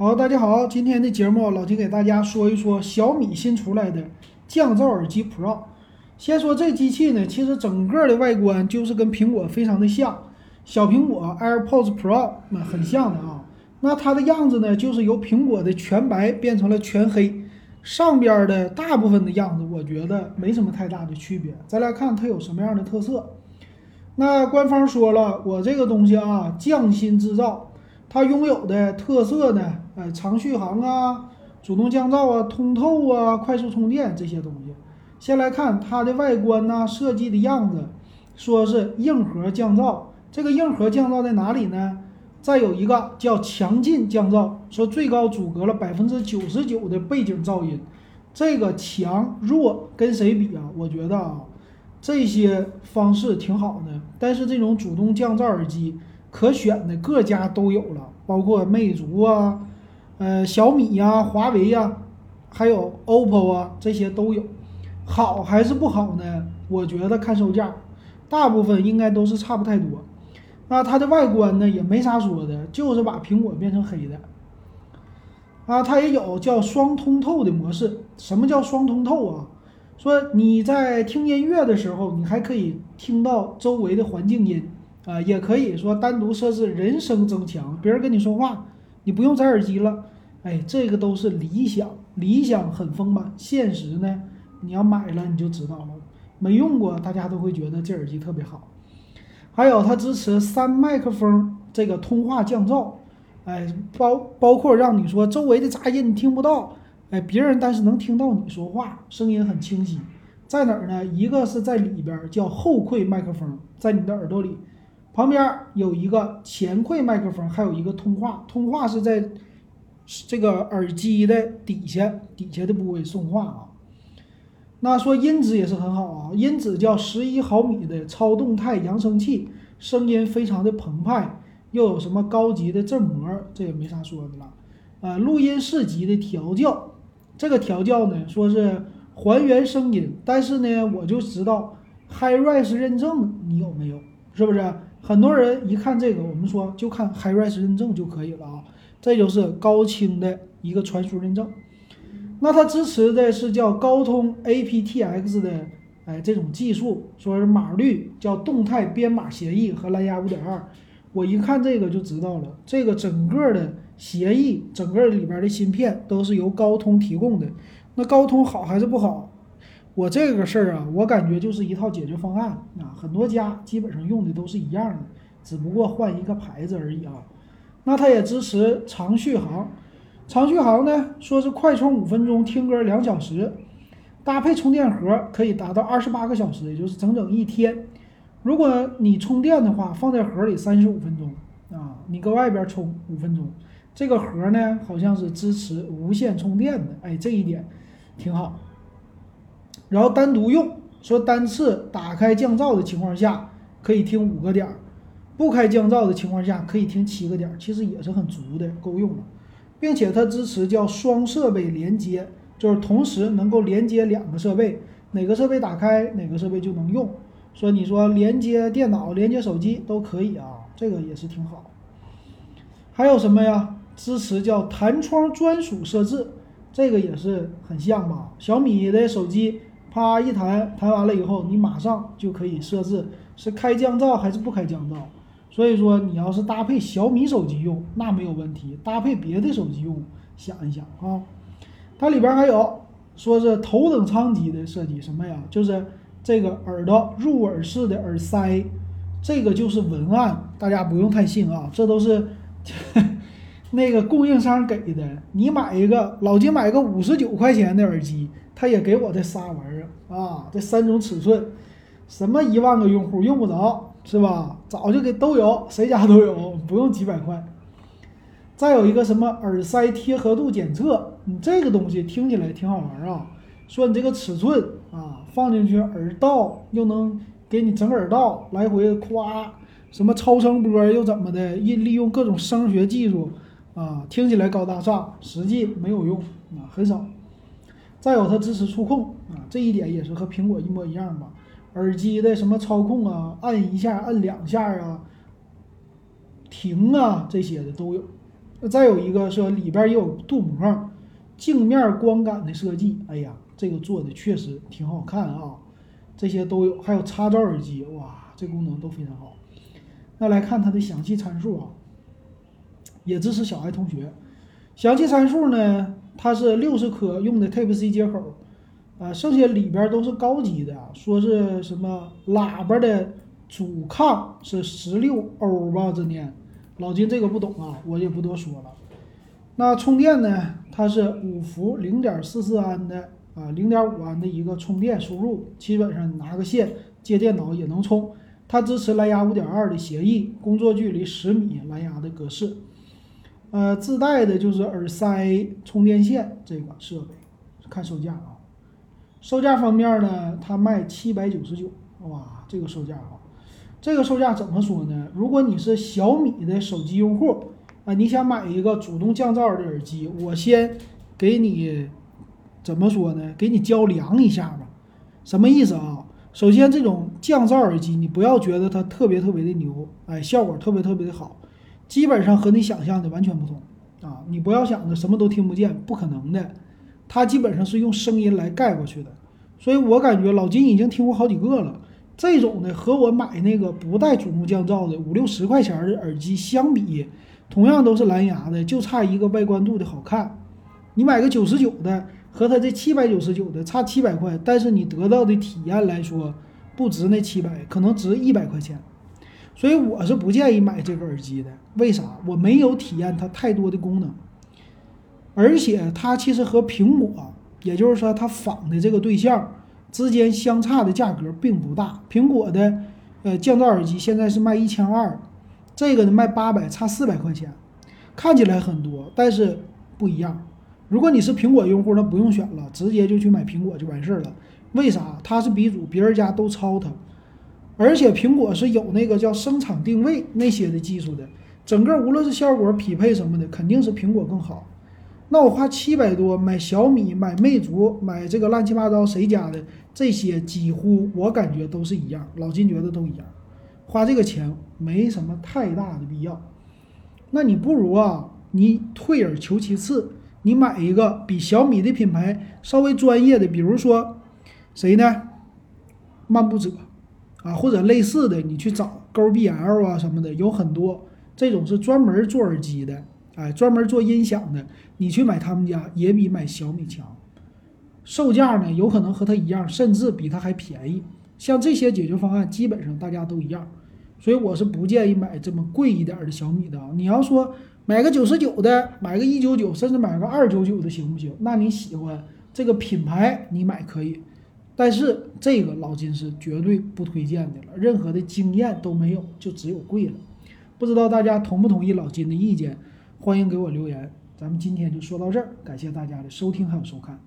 [0.00, 4.04] 好，大家好，今天的节目老金给大家说一说小米新出来的
[4.46, 5.58] 降噪耳机 Pro。
[6.16, 10.16] 先说这机器呢，其实整个的外观就是跟苹果非常的像，
[10.64, 13.42] 小苹果 AirPods Pro 那很像的啊。
[13.80, 17.34] 那它的样子呢，就是由苹果的全白变成了全黑，
[17.82, 21.52] 上边的大部分的样子，我觉得没什么太大的区别。
[21.66, 23.30] 再来看它有什么样的特色。
[24.14, 27.67] 那官方说了，我这个东西啊，匠心制造，
[28.08, 31.28] 它拥有的特色呢，呃，长续航啊，
[31.62, 34.72] 主动降噪啊，通透啊，快速充电这些东西。
[35.18, 37.88] 先来看它的外观呐，设计的样子，
[38.34, 40.02] 说是硬核降噪。
[40.30, 41.98] 这个硬核降噪在哪里呢？
[42.40, 47.80] 再有一个叫强劲降噪，说最高阻隔了百分之九十九的背景噪音。
[48.32, 50.62] 这个强弱跟谁比啊？
[50.76, 51.40] 我觉得啊。
[52.00, 55.98] 这些方式挺好的，但是这种主动降噪耳机
[56.30, 59.66] 可选的各家都有了，包括魅族啊、
[60.18, 61.96] 呃小米呀、华为呀，
[62.50, 64.42] 还有 OPPO 啊，这些都有。
[65.04, 66.46] 好还是不好呢？
[66.68, 67.74] 我觉得看售价，
[68.28, 70.04] 大部分应该都是差不太多。
[70.68, 74.20] 那它的外观呢，也没啥说的，就是把苹果变成黑的。
[75.66, 78.00] 啊，它也有叫双通透的模式。
[78.18, 79.46] 什么叫双通透啊？
[79.96, 84.70] 说你在听音乐的时候，你还可以听到周围的环境音
[85.08, 88.66] 啊，也可以说单独设置人声增强，别人跟你说话，
[89.04, 90.04] 你不用摘耳机了。
[90.42, 94.22] 哎，这个都是理想，理想很丰满，现实呢，
[94.60, 95.88] 你要买了你就知道了，
[96.38, 98.68] 没用过大家都会觉得这耳机特别好。
[99.52, 102.92] 还有它支持三麦克风这个通话降噪，
[103.46, 106.76] 哎，包包括让你说周围的杂音听不到。
[107.08, 109.98] 哎，别人但是能听到你说话，声音很清晰，
[110.46, 111.02] 在哪儿呢？
[111.06, 114.58] 一个是在里边叫后馈麦克风，在你的耳朵里，
[115.18, 119.30] 旁边有一个前馈麦克风，还有一个通话，通话是在
[120.06, 123.66] 这个耳机的底下底下的部位送话啊。
[124.78, 129.48] 那说音质也是很好啊，音质叫十一毫米的超动态扬声器，
[129.80, 131.40] 声音非常的澎湃，
[131.72, 134.54] 又有什么高级的振膜，这也没啥说的了。
[135.00, 136.92] 呃，录音室级的调教。
[137.36, 138.84] 这个调教呢，说是
[139.16, 141.76] 还原声音，但是呢，我就知道
[142.08, 143.98] HiRes 认证你有没有？
[144.32, 144.72] 是不是？
[145.00, 148.64] 很多人一看这个，我们说就看 HiRes 认证就可以了啊，
[149.00, 151.48] 这就是高清的一个传输认证。
[152.40, 155.50] 那它支持的是叫高通 aptX 的
[156.04, 160.68] 哎这种技术，说是码率叫动态编码协议和蓝牙五点二。
[161.12, 163.74] 我一看这个就知道了，这个整个的。
[163.98, 167.48] 协议整个里边的芯片都是由高通提供的，
[167.96, 169.27] 那高通好还是不好？
[169.98, 174.98] 我这个事儿啊，我感觉就是一套解决方案啊，很多家基本上用的都是一样的，
[175.42, 177.14] 只不过换一个牌子而已啊。
[177.82, 179.68] 那它也支持长续航，
[180.28, 183.52] 长续航呢，说是快充五分钟，听歌两小时，
[184.22, 187.76] 搭配充电盒可以达到二十八个小时，也就是整整一天。
[188.44, 191.34] 如果你充电的话，放在盒里三十五分钟
[191.76, 193.50] 啊，你搁外边充五分钟。
[193.96, 197.66] 这个盒呢，好像是支持无线充电的，哎，这一点
[198.16, 198.60] 挺好。
[199.88, 203.50] 然后单独用，说单次打开降噪的情况下
[203.82, 204.76] 可以听五个点儿，
[205.36, 209.24] 不开降噪的情况下可以听七个点儿，其实也是很足的，够用了。
[209.80, 212.28] 并且它支持叫双设备连接，
[212.58, 214.82] 就是同时能够连接两个设备，
[215.12, 217.08] 哪个设备打开哪个设备就能用。
[217.54, 221.70] 说你说连接电脑、连接手机都可以啊，这个也是挺好。
[222.92, 223.76] 还有什么呀？
[223.96, 226.28] 支持叫弹窗专属设置，
[226.72, 228.32] 这个也是很像吧？
[228.38, 229.60] 小米的手机，
[229.90, 233.06] 啪一弹，弹完了以后，你马上就可以设置
[233.36, 234.96] 是开降噪还是不开降噪。
[235.50, 240.02] 所以说，你要是搭配小米手机用，那没有问题；搭配别的手机用，
[240.36, 241.20] 想一想啊。
[241.98, 242.80] 它里边还有
[243.16, 245.36] 说是头等舱级的设计，什么呀？
[245.50, 245.84] 就是
[246.22, 248.64] 这个耳朵入耳式的耳塞，
[249.20, 252.28] 这个就是文案，大家不用太信啊，这都是。
[253.70, 261.46] 那个供应商给的，你买一个老金买个五十九块钱的耳机，他也给我这仨玩意儿啊，这三种尺寸，
[262.08, 264.56] 什么一万个用户用不着是吧？
[264.68, 267.40] 早就给都有，谁家都有，不用几百块。
[268.56, 273.28] 再有一个什么耳塞贴合度检测，你这个东西听起来挺好玩啊，
[273.68, 274.60] 说你这个尺寸
[274.90, 279.52] 啊，放进去耳道又能给你整耳道来回夸，
[279.92, 283.30] 什么超声波又怎么的，利利用各种声学技术。
[283.74, 286.18] 啊，听起来高大上，实际没有用
[286.50, 287.06] 啊，很少。
[288.00, 291.32] 再有，它支持触控啊，这一点也是和苹果一模一样吧。
[291.74, 295.02] 耳机的什么操控啊，按一下、按两下啊，
[296.48, 300.90] 停啊这些的都有再有一个是里边也有镀膜，
[301.36, 305.56] 镜面光感的设计，哎呀，这个做的确实挺好看啊。
[306.16, 309.36] 这些都有，还有插罩耳机，哇，这功能都非常好。
[310.18, 311.66] 那来看它的详细参数啊，
[313.04, 314.12] 也支持小爱同学。
[314.74, 318.34] 详细参数呢，它是六十颗用的 Type C 接口，
[318.98, 323.10] 啊，剩下里边都是高级的，说是什么喇叭的
[323.48, 326.34] 阻抗是十六欧吧，这念。
[326.76, 328.64] 老金这个不懂啊，我也不多说了。
[329.56, 333.08] 那充电呢，它是五伏零点四四安的。
[333.34, 336.72] 啊，零点五安的一个充电输入，基本上拿个线
[337.04, 338.10] 接电脑也能充。
[338.48, 342.52] 它支持蓝牙五点二的协议，工作距离十米，蓝牙的格式。
[343.50, 347.14] 呃，自带的就是耳塞、充电线这个设备。
[347.70, 348.38] 看售价啊，
[349.20, 351.70] 售价方面呢，它卖七百九十九，
[352.02, 353.20] 哇，这个售价啊，
[353.80, 355.08] 这个售价怎么说呢？
[355.14, 357.52] 如果你是小米的手机用户
[357.84, 360.76] 啊，你想买一个主动降噪的耳机，我先
[361.16, 361.88] 给你。
[362.64, 363.34] 怎么说呢？
[363.38, 364.68] 给你交量一下吧，
[365.24, 366.04] 什么意思啊？
[366.34, 371.37] 首先，这种降噪耳机，你不要觉得它特别特别的牛，哎，效果特别特别的好，
[371.88, 373.60] 基本上和你想象的完全不同
[374.02, 374.22] 啊！
[374.28, 376.50] 你不要想着什么都听不见，不可能的，
[377.08, 379.10] 它基本上是用声音来盖过去的。
[379.58, 381.80] 所以我感觉老金已经听过好几个了，
[382.16, 387.06] 这种的和我买那个不带主动降噪的五六十块钱的耳机相比，
[387.50, 390.38] 同样都是蓝牙的，就差一个外观度的好看。
[390.94, 392.06] 你买个九十九的。
[392.30, 396.32] 和它这七百九十九的差七百块，但是你得到的体验来说，
[396.76, 398.78] 不值那七百，可能值一百块钱。
[399.58, 401.50] 所以我是不建议买这个耳机的。
[401.74, 402.04] 为啥？
[402.24, 404.08] 我没有体验它太多的功能，
[405.34, 407.34] 而且它其实和苹果，
[407.64, 409.52] 也就是说它仿的这个对象
[409.90, 412.00] 之间相差的价格并不大。
[412.08, 412.84] 苹果的
[413.24, 415.18] 呃降噪耳机现在是卖一千二，
[415.74, 417.52] 这个呢卖八百，差四百块钱，
[418.14, 419.58] 看起来很多，但是
[419.96, 420.40] 不一样。
[420.88, 424.32] 如果你是苹果用户，那不用选了，直接就去买苹果就完事儿了。
[424.72, 425.18] 为啥？
[425.24, 426.88] 它是鼻祖，别人家都抄它，
[427.78, 431.26] 而且苹果是有那个叫声场定位那些的技术的，
[431.64, 434.68] 整个无论是效果匹配什么的，肯定是苹果更好。
[435.30, 439.64] 那我花七百多买小米、买魅族、买这个乱七八糟谁家的
[439.94, 443.26] 这些，几乎我感觉都是一样，老金觉得都一样，
[443.86, 446.42] 花这个钱没什么太大的必要。
[447.30, 450.12] 那你不如啊，你退而求其次。
[450.42, 454.18] 你买一个比小米的品牌稍微专业的，比如说
[454.74, 455.22] 谁呢？
[456.26, 456.70] 漫步者
[457.42, 461.06] 啊，或者类似的，你去找 Go B L 啊什么的，有很多
[461.36, 463.04] 这种是专门做耳机的，
[463.34, 467.16] 哎，专门做音响的，你去买他们家也比买小米强，
[468.04, 471.02] 售价呢有可能和它一样，甚至比它还便宜。
[471.38, 473.70] 像这些解决方案，基本上大家都一样，
[474.18, 476.90] 所以我是不建议买这么贵一点的小米的啊。
[476.94, 477.54] 你要说。
[477.88, 481.32] 买个九十九的，买个一九九，甚至买个二九九的行不行？
[481.38, 484.20] 那你喜欢这个品牌，你买可以，
[484.78, 490.12] 但是这个老金是绝对不推荐的了，任何的经验都没有，就只有贵了。
[490.78, 492.78] 不知道大家同不同意老金的意见？
[493.18, 494.12] 欢迎给我留言。
[494.36, 497.18] 咱们今天就说到这儿，感谢大家的收听还有收看。